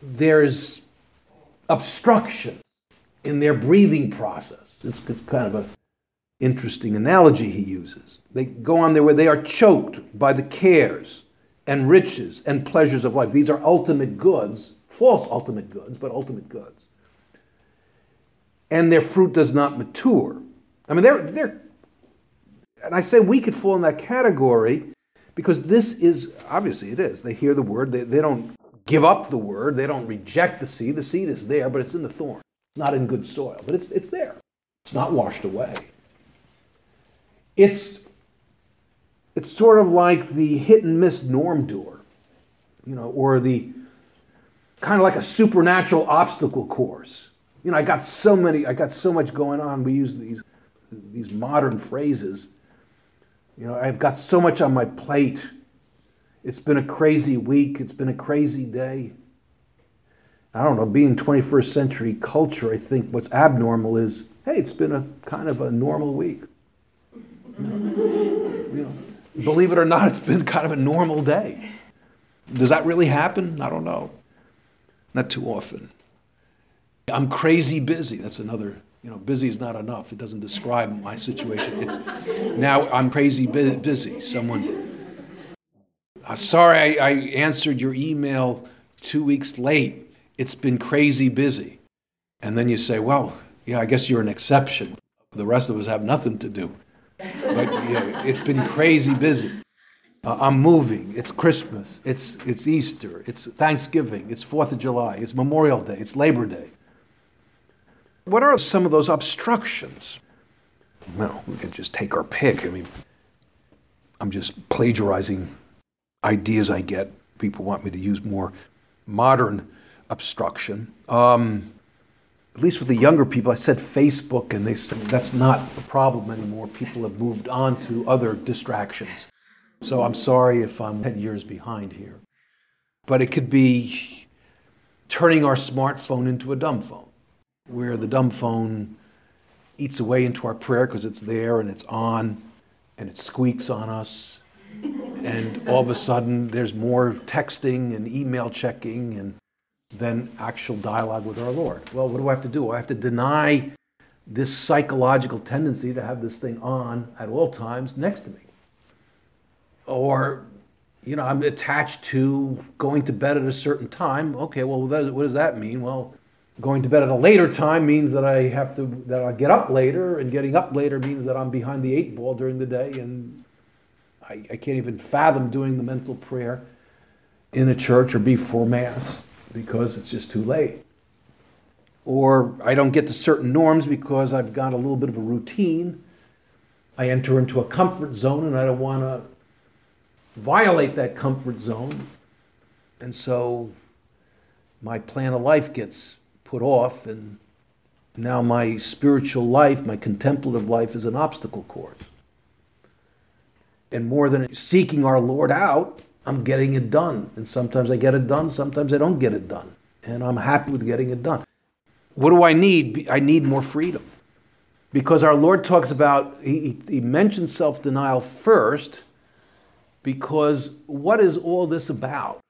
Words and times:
there's 0.00 0.82
obstruction 1.68 2.58
in 3.24 3.40
their 3.40 3.54
breathing 3.54 4.10
process. 4.10 4.58
It's, 4.84 5.08
it's 5.08 5.22
kind 5.22 5.46
of 5.46 5.54
an 5.54 5.68
interesting 6.42 6.96
analogy 6.96 7.50
he 7.50 7.62
uses. 7.62 8.18
They 8.32 8.44
go 8.44 8.78
on 8.78 8.92
their 8.92 9.02
way, 9.02 9.14
they 9.14 9.28
are 9.28 9.40
choked 9.40 10.18
by 10.18 10.32
the 10.32 10.42
cares 10.42 11.22
and 11.66 11.88
riches 11.88 12.42
and 12.44 12.66
pleasures 12.66 13.04
of 13.04 13.14
life. 13.14 13.32
These 13.32 13.48
are 13.48 13.62
ultimate 13.64 14.18
goods, 14.18 14.72
false 14.88 15.28
ultimate 15.30 15.70
goods, 15.70 15.96
but 15.96 16.10
ultimate 16.10 16.48
goods. 16.48 16.84
And 18.70 18.90
their 18.90 19.00
fruit 19.00 19.32
does 19.32 19.54
not 19.54 19.78
mature. 19.78 20.36
I 20.88 20.94
mean, 20.94 21.04
they're, 21.04 21.22
they're, 21.22 21.62
and 22.82 22.94
I 22.94 23.00
say 23.00 23.20
we 23.20 23.40
could 23.40 23.54
fall 23.54 23.76
in 23.76 23.82
that 23.82 23.98
category 23.98 24.92
because 25.34 25.62
this 25.62 25.98
is, 26.00 26.34
obviously 26.48 26.90
it 26.90 26.98
is. 26.98 27.22
They 27.22 27.34
hear 27.34 27.54
the 27.54 27.62
word, 27.62 27.92
they, 27.92 28.02
they 28.02 28.20
don't 28.20 28.56
give 28.86 29.04
up 29.04 29.30
the 29.30 29.38
word, 29.38 29.76
they 29.76 29.86
don't 29.86 30.06
reject 30.06 30.60
the 30.60 30.66
seed. 30.66 30.96
The 30.96 31.02
seed 31.02 31.28
is 31.28 31.46
there, 31.46 31.70
but 31.70 31.80
it's 31.80 31.94
in 31.94 32.02
the 32.02 32.08
thorn. 32.08 32.42
It's 32.74 32.78
not 32.78 32.94
in 32.94 33.06
good 33.06 33.24
soil, 33.24 33.60
but 33.64 33.74
it's, 33.74 33.92
it's 33.92 34.08
there. 34.08 34.34
It's 34.84 34.94
not 34.94 35.12
washed 35.12 35.44
away. 35.44 35.74
It's, 37.56 38.00
it's 39.34 39.50
sort 39.50 39.78
of 39.78 39.88
like 39.88 40.28
the 40.30 40.58
hit 40.58 40.84
and 40.84 41.00
miss 41.00 41.22
norm 41.22 41.66
doer, 41.66 42.00
you 42.86 42.94
know, 42.94 43.10
or 43.10 43.40
the 43.40 43.70
kind 44.80 44.96
of 44.96 45.02
like 45.02 45.16
a 45.16 45.22
supernatural 45.22 46.08
obstacle 46.08 46.66
course. 46.66 47.28
You 47.64 47.70
know, 47.70 47.76
I 47.76 47.82
got 47.82 48.04
so 48.04 48.34
many, 48.34 48.66
I 48.66 48.72
got 48.72 48.90
so 48.90 49.12
much 49.12 49.32
going 49.32 49.60
on. 49.60 49.84
We 49.84 49.92
use 49.92 50.16
these, 50.16 50.42
these 50.90 51.32
modern 51.32 51.78
phrases. 51.78 52.48
You 53.56 53.66
know, 53.66 53.74
I've 53.74 53.98
got 53.98 54.16
so 54.16 54.40
much 54.40 54.60
on 54.60 54.74
my 54.74 54.84
plate. 54.84 55.40
It's 56.42 56.58
been 56.58 56.78
a 56.78 56.82
crazy 56.82 57.36
week. 57.36 57.80
It's 57.80 57.92
been 57.92 58.08
a 58.08 58.14
crazy 58.14 58.64
day. 58.64 59.12
I 60.54 60.64
don't 60.64 60.76
know, 60.76 60.84
being 60.84 61.16
21st 61.16 61.72
century 61.72 62.14
culture, 62.20 62.72
I 62.72 62.76
think 62.76 63.10
what's 63.10 63.32
abnormal 63.32 63.96
is 63.96 64.24
hey, 64.44 64.56
it's 64.56 64.72
been 64.72 64.92
a 64.92 65.06
kind 65.24 65.48
of 65.48 65.60
a 65.60 65.70
normal 65.70 66.14
week. 66.14 66.42
You 67.58 68.72
know, 69.36 69.42
believe 69.44 69.72
it 69.72 69.78
or 69.78 69.84
not, 69.84 70.08
it's 70.08 70.18
been 70.18 70.44
kind 70.44 70.66
of 70.66 70.72
a 70.72 70.76
normal 70.76 71.22
day. 71.22 71.70
Does 72.52 72.70
that 72.70 72.84
really 72.84 73.06
happen? 73.06 73.60
I 73.60 73.68
don't 73.68 73.84
know. 73.84 74.10
Not 75.14 75.30
too 75.30 75.46
often. 75.46 75.90
I'm 77.08 77.28
crazy 77.28 77.80
busy. 77.80 78.16
That's 78.16 78.38
another, 78.38 78.80
you 79.02 79.10
know, 79.10 79.16
busy 79.16 79.48
is 79.48 79.58
not 79.60 79.76
enough. 79.76 80.12
It 80.12 80.18
doesn't 80.18 80.40
describe 80.40 81.02
my 81.02 81.16
situation. 81.16 81.82
It's 81.82 81.98
now 82.56 82.88
I'm 82.90 83.10
crazy 83.10 83.46
busy. 83.46 84.20
Someone, 84.20 85.16
uh, 86.24 86.36
sorry, 86.36 86.98
I, 86.98 87.08
I 87.08 87.10
answered 87.34 87.80
your 87.80 87.94
email 87.94 88.66
two 89.00 89.24
weeks 89.24 89.58
late. 89.58 90.14
It's 90.38 90.54
been 90.54 90.78
crazy 90.78 91.28
busy. 91.28 91.80
And 92.40 92.56
then 92.56 92.68
you 92.68 92.76
say, 92.76 92.98
well, 92.98 93.36
yeah, 93.66 93.78
I 93.78 93.84
guess 93.84 94.08
you're 94.08 94.20
an 94.20 94.28
exception. 94.28 94.96
The 95.32 95.46
rest 95.46 95.70
of 95.70 95.78
us 95.78 95.86
have 95.86 96.02
nothing 96.02 96.38
to 96.38 96.48
do. 96.48 96.74
But 97.42 97.70
yeah, 97.88 98.22
it's 98.24 98.40
been 98.40 98.66
crazy 98.68 99.14
busy. 99.14 99.52
Uh, 100.24 100.38
I'm 100.40 100.60
moving. 100.60 101.12
It's 101.16 101.30
Christmas. 101.30 102.00
It's, 102.04 102.36
it's 102.46 102.66
Easter. 102.66 103.24
It's 103.26 103.46
Thanksgiving. 103.46 104.30
It's 104.30 104.42
Fourth 104.42 104.72
of 104.72 104.78
July. 104.78 105.16
It's 105.16 105.34
Memorial 105.34 105.82
Day. 105.82 105.96
It's 105.98 106.14
Labor 106.14 106.46
Day. 106.46 106.70
What 108.24 108.42
are 108.42 108.56
some 108.58 108.84
of 108.84 108.92
those 108.92 109.08
obstructions? 109.08 110.20
Well, 111.16 111.42
we 111.48 111.56
can 111.56 111.70
just 111.70 111.92
take 111.92 112.16
our 112.16 112.22
pick. 112.22 112.64
I 112.64 112.68
mean, 112.68 112.86
I'm 114.20 114.30
just 114.30 114.68
plagiarizing 114.68 115.48
ideas 116.22 116.70
I 116.70 116.82
get. 116.82 117.10
People 117.38 117.64
want 117.64 117.84
me 117.84 117.90
to 117.90 117.98
use 117.98 118.22
more 118.22 118.52
modern 119.06 119.68
obstruction. 120.08 120.92
Um, 121.08 121.72
at 122.54 122.60
least 122.60 122.80
with 122.80 122.88
the 122.88 122.96
younger 122.96 123.24
people, 123.24 123.50
I 123.50 123.54
said 123.54 123.78
Facebook, 123.78 124.52
and 124.52 124.66
they 124.66 124.74
said 124.74 124.98
that's 125.02 125.32
not 125.32 125.74
the 125.74 125.80
problem 125.82 126.30
anymore. 126.30 126.68
People 126.68 127.02
have 127.04 127.18
moved 127.18 127.48
on 127.48 127.80
to 127.86 128.06
other 128.08 128.34
distractions. 128.34 129.26
So 129.80 130.02
I'm 130.02 130.14
sorry 130.14 130.62
if 130.62 130.80
I'm 130.80 131.02
10 131.02 131.18
years 131.18 131.44
behind 131.44 131.94
here. 131.94 132.20
But 133.06 133.22
it 133.22 133.32
could 133.32 133.48
be 133.48 134.26
turning 135.08 135.44
our 135.44 135.54
smartphone 135.54 136.28
into 136.28 136.52
a 136.52 136.56
dumb 136.56 136.80
phone, 136.80 137.08
where 137.68 137.96
the 137.96 138.06
dumb 138.06 138.30
phone 138.30 138.96
eats 139.78 139.98
away 139.98 140.24
into 140.24 140.46
our 140.46 140.54
prayer 140.54 140.86
because 140.86 141.04
it's 141.04 141.20
there 141.20 141.58
and 141.58 141.70
it's 141.70 141.84
on 141.84 142.40
and 142.98 143.08
it 143.08 143.16
squeaks 143.16 143.70
on 143.70 143.88
us. 143.88 144.40
And 144.82 145.68
all 145.68 145.80
of 145.80 145.90
a 145.90 145.94
sudden, 145.94 146.48
there's 146.48 146.74
more 146.74 147.14
texting 147.26 147.94
and 147.96 148.06
email 148.06 148.50
checking 148.50 149.18
and 149.18 149.34
then 149.92 150.30
actual 150.38 150.76
dialogue 150.76 151.26
with 151.26 151.38
our 151.40 151.50
Lord. 151.50 151.82
Well, 151.92 152.08
what 152.08 152.18
do 152.18 152.28
I 152.28 152.34
have 152.34 152.42
to 152.42 152.48
do? 152.48 152.70
I 152.70 152.76
have 152.76 152.86
to 152.88 152.94
deny 152.94 153.72
this 154.26 154.56
psychological 154.56 155.38
tendency 155.38 155.92
to 155.92 156.02
have 156.02 156.22
this 156.22 156.38
thing 156.38 156.60
on 156.62 157.12
at 157.18 157.28
all 157.28 157.50
times 157.50 157.96
next 157.96 158.20
to 158.22 158.30
me 158.30 158.42
or 159.86 160.44
you 161.04 161.16
know, 161.16 161.24
I'm 161.24 161.42
attached 161.42 162.04
to 162.04 162.64
going 162.78 163.02
to 163.06 163.12
bed 163.12 163.36
at 163.36 163.42
a 163.42 163.52
certain 163.52 163.88
time. 163.88 164.36
Okay, 164.36 164.62
well, 164.62 164.86
what 164.86 165.22
does 165.22 165.32
that 165.32 165.58
mean? 165.58 165.80
Well, 165.80 166.14
going 166.60 166.82
to 166.82 166.88
bed 166.88 167.02
at 167.02 167.08
a 167.08 167.14
later 167.14 167.52
time 167.52 167.86
means 167.86 168.12
that 168.12 168.24
I 168.24 168.42
have 168.44 168.76
to 168.76 169.02
that 169.06 169.22
I 169.22 169.32
get 169.32 169.50
up 169.50 169.68
later, 169.68 170.18
and 170.18 170.30
getting 170.30 170.54
up 170.54 170.74
later 170.74 171.00
means 171.00 171.24
that 171.24 171.36
I'm 171.36 171.50
behind 171.50 171.82
the 171.82 171.92
eight 171.94 172.14
ball 172.14 172.34
during 172.34 172.58
the 172.58 172.66
day, 172.66 172.92
and 172.92 173.44
I, 174.22 174.44
I 174.48 174.56
can't 174.56 174.76
even 174.76 174.98
fathom 174.98 175.50
doing 175.50 175.76
the 175.76 175.82
mental 175.82 176.14
prayer 176.14 176.62
in 177.52 177.68
a 177.68 177.74
church 177.74 178.14
or 178.14 178.20
before 178.20 178.64
mass 178.64 179.16
because 179.52 179.96
it's 179.96 180.08
just 180.08 180.30
too 180.30 180.42
late. 180.42 180.84
Or 182.04 182.54
I 182.64 182.74
don't 182.74 182.90
get 182.90 183.06
to 183.06 183.12
certain 183.12 183.52
norms 183.52 183.86
because 183.86 184.32
I've 184.32 184.52
got 184.52 184.72
a 184.72 184.76
little 184.76 184.96
bit 184.96 185.08
of 185.08 185.16
a 185.16 185.20
routine. 185.20 186.02
I 186.98 187.08
enter 187.08 187.38
into 187.38 187.60
a 187.60 187.64
comfort 187.64 188.14
zone, 188.14 188.44
and 188.46 188.58
I 188.58 188.64
don't 188.64 188.78
want 188.78 189.02
to 189.02 189.22
violate 190.40 190.96
that 190.96 191.16
comfort 191.16 191.60
zone. 191.60 192.08
And 193.00 193.14
so 193.14 193.70
my 194.80 194.98
plan 194.98 195.32
of 195.32 195.42
life 195.42 195.72
gets 195.72 196.16
put 196.44 196.62
off, 196.62 197.06
and 197.06 197.38
now 198.16 198.42
my 198.42 198.76
spiritual 198.76 199.46
life, 199.48 199.82
my 199.82 199.96
contemplative 199.96 200.68
life, 200.68 200.94
is 200.94 201.04
an 201.04 201.16
obstacle 201.16 201.62
course. 201.64 201.98
And 203.90 204.06
more 204.06 204.28
than 204.28 204.54
seeking 204.54 205.04
our 205.04 205.20
Lord 205.20 205.50
out, 205.50 206.02
I'm 206.24 206.44
getting 206.44 206.74
it 206.74 206.90
done. 206.90 207.30
And 207.36 207.46
sometimes 207.46 207.90
I 207.90 207.96
get 207.96 208.14
it 208.14 208.26
done, 208.26 208.50
sometimes 208.50 208.92
I 208.92 208.98
don't 208.98 209.18
get 209.18 209.32
it 209.32 209.48
done. 209.48 209.74
And 210.02 210.22
I'm 210.22 210.36
happy 210.36 210.72
with 210.72 210.84
getting 210.84 211.10
it 211.10 211.22
done. 211.22 211.44
What 212.14 212.30
do 212.30 212.42
I 212.42 212.52
need? 212.52 213.08
I 213.08 213.20
need 213.20 213.44
more 213.44 213.62
freedom. 213.62 214.04
Because 214.92 215.24
our 215.24 215.34
Lord 215.34 215.64
talks 215.64 215.90
about, 215.90 216.38
he, 216.42 216.78
he 216.88 217.00
mentions 217.00 217.56
self 217.56 217.82
denial 217.82 218.20
first 218.20 219.04
because 220.02 220.72
what 220.86 221.20
is 221.20 221.36
all 221.36 221.66
this 221.66 221.88
about? 221.88 222.40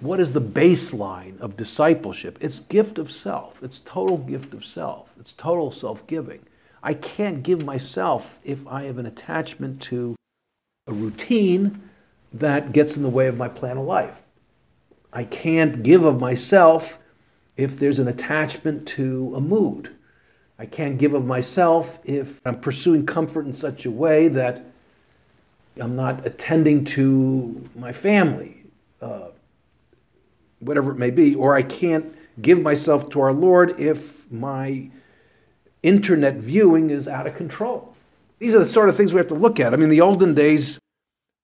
What 0.00 0.20
is 0.20 0.32
the 0.32 0.40
baseline 0.40 1.40
of 1.40 1.56
discipleship? 1.56 2.38
It's 2.40 2.58
gift 2.58 2.98
of 2.98 3.10
self. 3.10 3.62
It's 3.62 3.80
total 3.80 4.18
gift 4.18 4.52
of 4.52 4.64
self. 4.64 5.10
It's 5.18 5.32
total 5.32 5.70
self 5.70 6.06
giving. 6.06 6.40
I 6.82 6.94
can't 6.94 7.42
give 7.42 7.64
myself 7.64 8.38
if 8.44 8.66
I 8.66 8.84
have 8.84 8.98
an 8.98 9.06
attachment 9.06 9.80
to 9.82 10.16
a 10.86 10.92
routine 10.92 11.88
that 12.32 12.72
gets 12.72 12.96
in 12.96 13.02
the 13.02 13.08
way 13.08 13.26
of 13.26 13.36
my 13.36 13.48
plan 13.48 13.78
of 13.78 13.86
life. 13.86 14.14
I 15.12 15.24
can't 15.24 15.82
give 15.82 16.04
of 16.04 16.20
myself 16.20 16.98
if 17.56 17.78
there's 17.78 17.98
an 17.98 18.08
attachment 18.08 18.86
to 18.88 19.32
a 19.34 19.40
mood. 19.40 19.94
I 20.58 20.66
can't 20.66 20.98
give 20.98 21.14
of 21.14 21.24
myself 21.24 21.98
if 22.04 22.40
I'm 22.44 22.60
pursuing 22.60 23.06
comfort 23.06 23.46
in 23.46 23.52
such 23.52 23.86
a 23.86 23.90
way 23.90 24.28
that 24.28 24.64
I'm 25.78 25.96
not 25.96 26.26
attending 26.26 26.84
to 26.86 27.68
my 27.74 27.92
family, 27.92 28.64
uh, 29.02 29.28
whatever 30.60 30.92
it 30.92 30.98
may 30.98 31.10
be, 31.10 31.34
or 31.34 31.54
I 31.54 31.62
can't 31.62 32.14
give 32.40 32.60
myself 32.60 33.10
to 33.10 33.20
our 33.20 33.32
Lord 33.32 33.78
if 33.78 34.30
my 34.30 34.88
internet 35.82 36.36
viewing 36.36 36.90
is 36.90 37.06
out 37.06 37.26
of 37.26 37.36
control. 37.36 37.94
These 38.38 38.54
are 38.54 38.58
the 38.58 38.66
sort 38.66 38.88
of 38.88 38.96
things 38.96 39.14
we 39.14 39.18
have 39.18 39.28
to 39.28 39.34
look 39.34 39.60
at. 39.60 39.72
I 39.72 39.76
mean, 39.76 39.88
the 39.88 40.00
olden 40.00 40.34
days, 40.34 40.78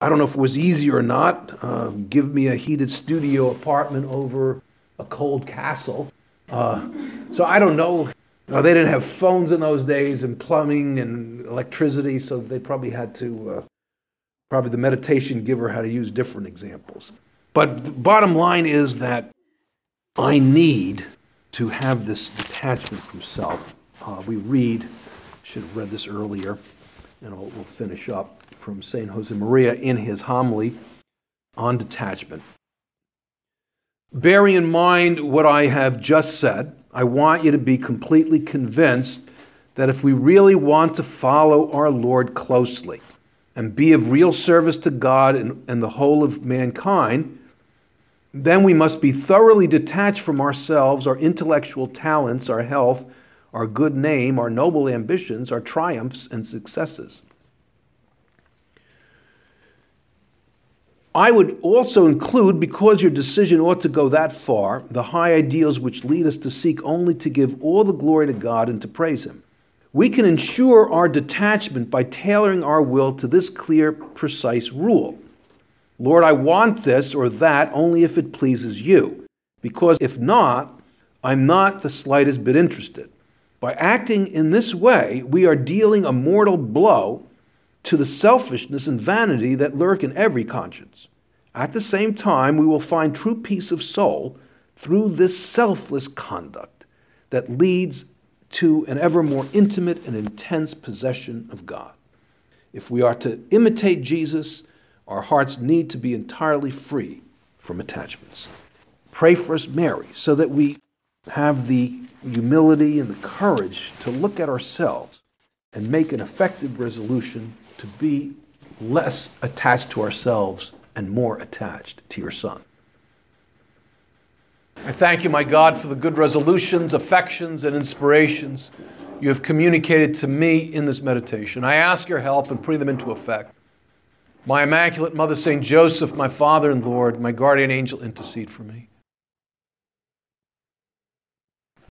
I 0.03 0.09
don't 0.09 0.19
know 0.19 0.25
if 0.25 0.35
it 0.35 0.39
was 0.39 0.59
easy 0.59 0.91
or 0.91 1.03
not. 1.03 1.59
Uh, 1.63 1.89
give 1.89 2.35
me 2.35 2.49
a 2.49 2.57
heated 2.57 2.91
studio 2.91 3.51
apartment 3.51 4.07
over 4.11 4.61
a 4.99 5.05
cold 5.05 5.47
castle. 5.47 6.13
Uh, 6.51 6.89
so 7.33 7.45
I 7.45 7.59
don't 7.59 7.77
know. 7.77 8.11
Uh, 8.51 8.61
they 8.61 8.75
didn't 8.75 8.89
have 8.89 9.05
phones 9.05 9.53
in 9.53 9.61
those 9.61 9.85
days 9.85 10.23
and 10.23 10.39
plumbing 10.39 10.99
and 10.99 11.47
electricity, 11.47 12.19
so 12.19 12.39
they 12.39 12.59
probably 12.59 12.91
had 12.91 13.15
to 13.15 13.51
uh, 13.51 13.63
Probably 14.53 14.71
the 14.71 14.77
meditation 14.77 15.45
giver 15.45 15.71
had 15.71 15.81
to 15.81 15.89
use 15.89 16.11
different 16.11 16.47
examples. 16.47 17.11
But 17.55 17.85
the 17.87 17.91
bottom 17.91 18.35
line 18.35 18.67
is 18.67 18.99
that 18.99 19.31
I 20.19 20.41
need 20.41 21.07
to 21.53 21.71
have 21.71 22.05
this 22.05 22.29
detachment 22.29 23.03
from 23.03 23.23
self. 23.23 23.75
Uh, 24.03 24.23
we 24.27 24.37
read, 24.37 24.87
should 25.43 25.63
have 25.63 25.75
read 25.75 25.89
this 25.89 26.07
earlier, 26.07 26.59
and 27.23 27.35
we'll 27.35 27.65
finish 27.65 28.11
up 28.11 28.42
from 28.63 28.81
St. 28.81 29.11
Josemaria 29.11 29.79
in 29.79 29.97
his 29.97 30.23
homily 30.23 30.75
on 31.57 31.77
detachment. 31.77 32.43
Bearing 34.13 34.55
in 34.55 34.71
mind 34.71 35.21
what 35.21 35.45
I 35.45 35.67
have 35.67 36.01
just 36.01 36.39
said, 36.39 36.77
I 36.93 37.05
want 37.05 37.43
you 37.43 37.51
to 37.51 37.59
be 37.59 37.77
completely 37.77 38.39
convinced 38.39 39.23
that 39.75 39.89
if 39.89 40.05
we 40.05 40.13
really 40.13 40.55
want 40.55 40.95
to 40.95 41.03
follow 41.03 41.73
our 41.73 41.91
Lord 41.91 42.35
closely, 42.35 43.01
and 43.55 43.75
be 43.75 43.93
of 43.93 44.11
real 44.11 44.33
service 44.33 44.79
to 44.79 44.91
God 44.91 45.35
and, 45.35 45.63
and 45.69 45.83
the 45.83 45.91
whole 45.91 46.25
of 46.25 46.45
mankind, 46.45 47.39
then 48.33 48.63
we 48.63 48.73
must 48.73 49.01
be 49.01 49.13
thoroughly 49.13 49.67
detached 49.67 50.21
from 50.21 50.41
ourselves, 50.41 51.07
our 51.07 51.19
intellectual 51.19 51.87
talents, 51.87 52.49
our 52.49 52.63
health, 52.63 53.05
our 53.53 53.67
good 53.67 53.95
name, 53.95 54.39
our 54.39 54.49
noble 54.49 54.89
ambitions, 54.89 55.53
our 55.53 55.61
triumphs 55.61 56.27
and 56.31 56.47
successes. 56.47 57.21
I 61.15 61.31
would 61.31 61.59
also 61.61 62.07
include, 62.07 62.59
because 62.59 63.03
your 63.03 63.11
decision 63.11 63.61
ought 63.61 63.83
to 63.83 63.89
go 63.89 64.09
that 64.09 64.33
far, 64.33 64.83
the 64.91 65.03
high 65.03 65.35
ideals 65.35 65.79
which 65.79 66.05
lead 66.05 66.27
us 66.27 66.39
to 66.39 66.51
seek 66.51 66.83
only 66.85 67.15
to 67.17 67.29
give 67.29 67.63
all 67.63 67.85
the 67.85 67.93
glory 67.93 68.27
to 68.29 68.33
God 68.33 68.71
and 68.71 68.81
to 68.81 68.89
praise 68.89 69.25
Him. 69.25 69.43
We 69.93 70.09
can 70.09 70.25
ensure 70.25 70.91
our 70.91 71.11
detachment 71.11 71.91
by 71.91 72.05
tailoring 72.05 72.65
our 72.65 72.81
will 72.81 73.13
to 73.15 73.27
this 73.27 73.51
clear, 73.51 73.93
precise 73.93 74.73
rule 74.73 75.19
Lord, 75.99 76.25
I 76.25 76.33
want 76.33 76.83
this 76.83 77.15
or 77.15 77.29
that 77.29 77.71
only 77.73 78.03
if 78.03 78.19
it 78.19 78.33
pleases 78.33 78.83
you, 78.83 79.27
because 79.61 79.99
if 80.01 80.19
not, 80.19 80.81
I'm 81.23 81.47
not 81.47 81.83
the 81.83 81.91
slightest 81.91 82.43
bit 82.43 82.57
interested. 82.57 83.09
By 83.61 83.75
acting 83.75 84.27
in 84.27 84.51
this 84.51 84.75
way, 84.75 85.23
we 85.23 85.47
are 85.47 85.55
dealing 85.55 86.05
a 86.05 86.11
mortal 86.11 86.57
blow 86.57 87.25
to 87.85 87.97
the 87.97 88.07
selfishness 88.07 88.87
and 88.87 89.01
vanity 89.01 89.55
that 89.55 89.77
lurk 89.77 90.03
in 90.03 90.17
every 90.17 90.45
conscience. 90.45 91.09
At 91.55 91.73
the 91.73 91.81
same 91.81 92.15
time, 92.15 92.57
we 92.57 92.67
will 92.67 92.81
find 92.81 93.15
true 93.15 93.35
peace 93.35 93.71
of 93.71 93.83
soul 93.83 94.39
through 94.77 95.11
this 95.11 95.39
selfless 95.39 96.09
conduct 96.09 96.87
that 97.31 97.51
leads 97.51 98.07
to 98.51 98.85
an 98.87 98.99
ever 98.99 99.23
more 99.23 99.47
intimate 99.53 100.05
and 100.07 100.15
intense 100.15 100.75
possession 100.75 101.49
of 101.51 101.67
God. 101.67 101.93
If 102.73 102.91
we 102.91 103.03
are 103.03 103.15
to 103.17 103.41
imitate 103.51 104.03
Jesus, 104.03 104.63
our 105.07 105.23
hearts 105.23 105.59
need 105.59 105.91
to 105.91 105.99
be 105.99 106.15
entirely 106.15 106.71
free 106.71 107.23
from 107.59 107.81
attachments. 107.81 108.49
Pray 109.11 109.35
for 109.35 109.55
us, 109.55 109.69
Mary, 109.69 110.07
so 110.15 110.35
that 110.35 110.51
we 110.51 110.77
have 111.29 111.69
the 111.69 112.01
humility 112.23 112.99
and 112.99 113.11
the 113.11 113.27
courage 113.27 113.93
to 114.01 114.11
look 114.11 114.41
at 114.41 114.49
ourselves 114.49 115.21
and 115.73 115.91
make 115.91 116.13
an 116.13 116.21
effective 116.21 116.79
resolution 116.79 117.55
to 117.83 117.87
be 117.99 118.33
less 118.81 119.29
attached 119.43 119.91
to 119.91 120.03
ourselves 120.03 120.71
and 120.95 121.11
more 121.11 121.39
attached 121.39 122.01
to 122.11 122.21
your 122.21 122.31
Son. 122.31 122.63
I 124.87 124.93
thank 124.93 125.25
you, 125.25 125.31
my 125.31 125.43
God, 125.43 125.77
for 125.77 125.89
the 125.89 125.97
good 125.97 126.17
resolutions, 126.17 126.95
affections, 126.95 127.65
and 127.65 127.75
inspirations 127.75 128.71
you 129.21 129.29
have 129.31 129.43
communicated 129.43 130.15
to 130.15 130.29
me 130.29 130.59
in 130.59 130.85
this 130.85 131.03
meditation. 131.03 131.65
I 131.65 131.75
ask 131.75 132.09
your 132.09 132.21
help 132.21 132.53
in 132.53 132.59
putting 132.59 132.79
them 132.79 132.89
into 132.89 133.11
effect. 133.11 133.53
My 134.47 134.63
Immaculate 134.63 135.17
Mother, 135.17 135.35
St. 135.35 135.61
Joseph, 135.61 136.15
my 136.15 136.29
Father 136.29 136.71
and 136.71 136.87
Lord, 136.87 137.21
my 137.21 137.33
guardian 137.33 137.73
angel, 137.73 138.01
intercede 138.01 138.49
for 138.49 138.63
me. 138.63 138.87